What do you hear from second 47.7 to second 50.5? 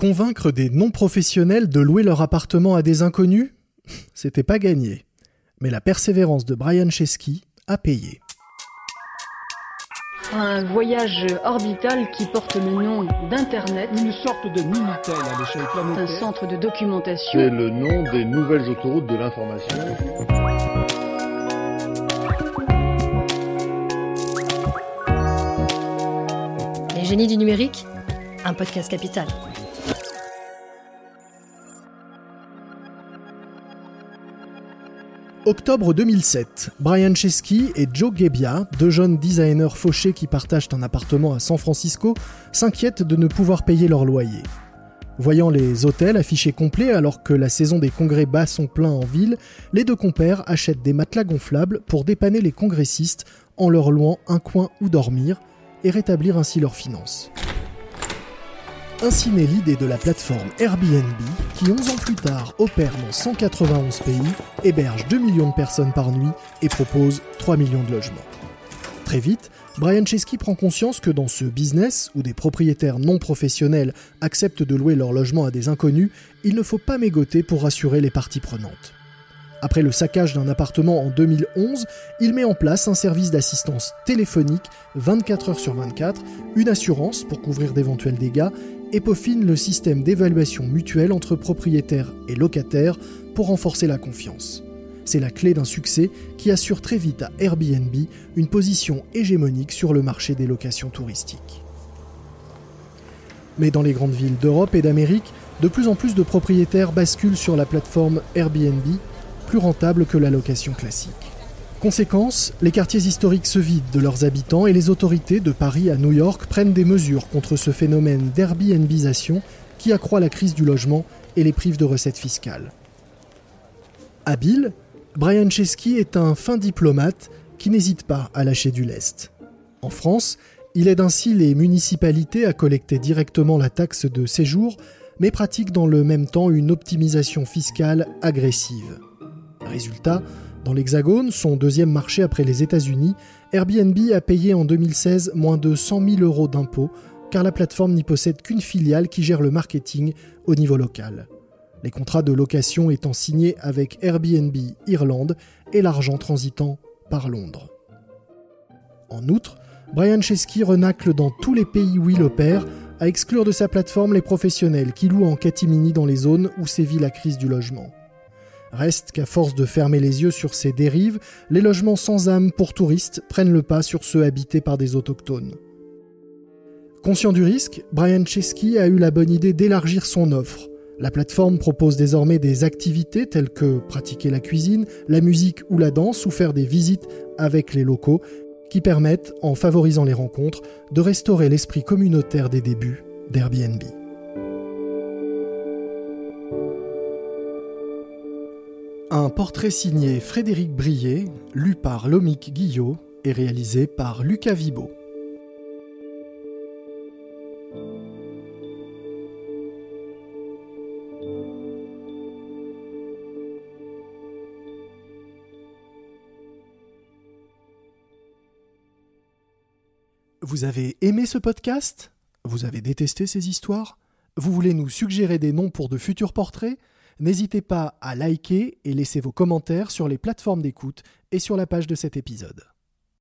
des congrès bat son plein en ville, les deux compères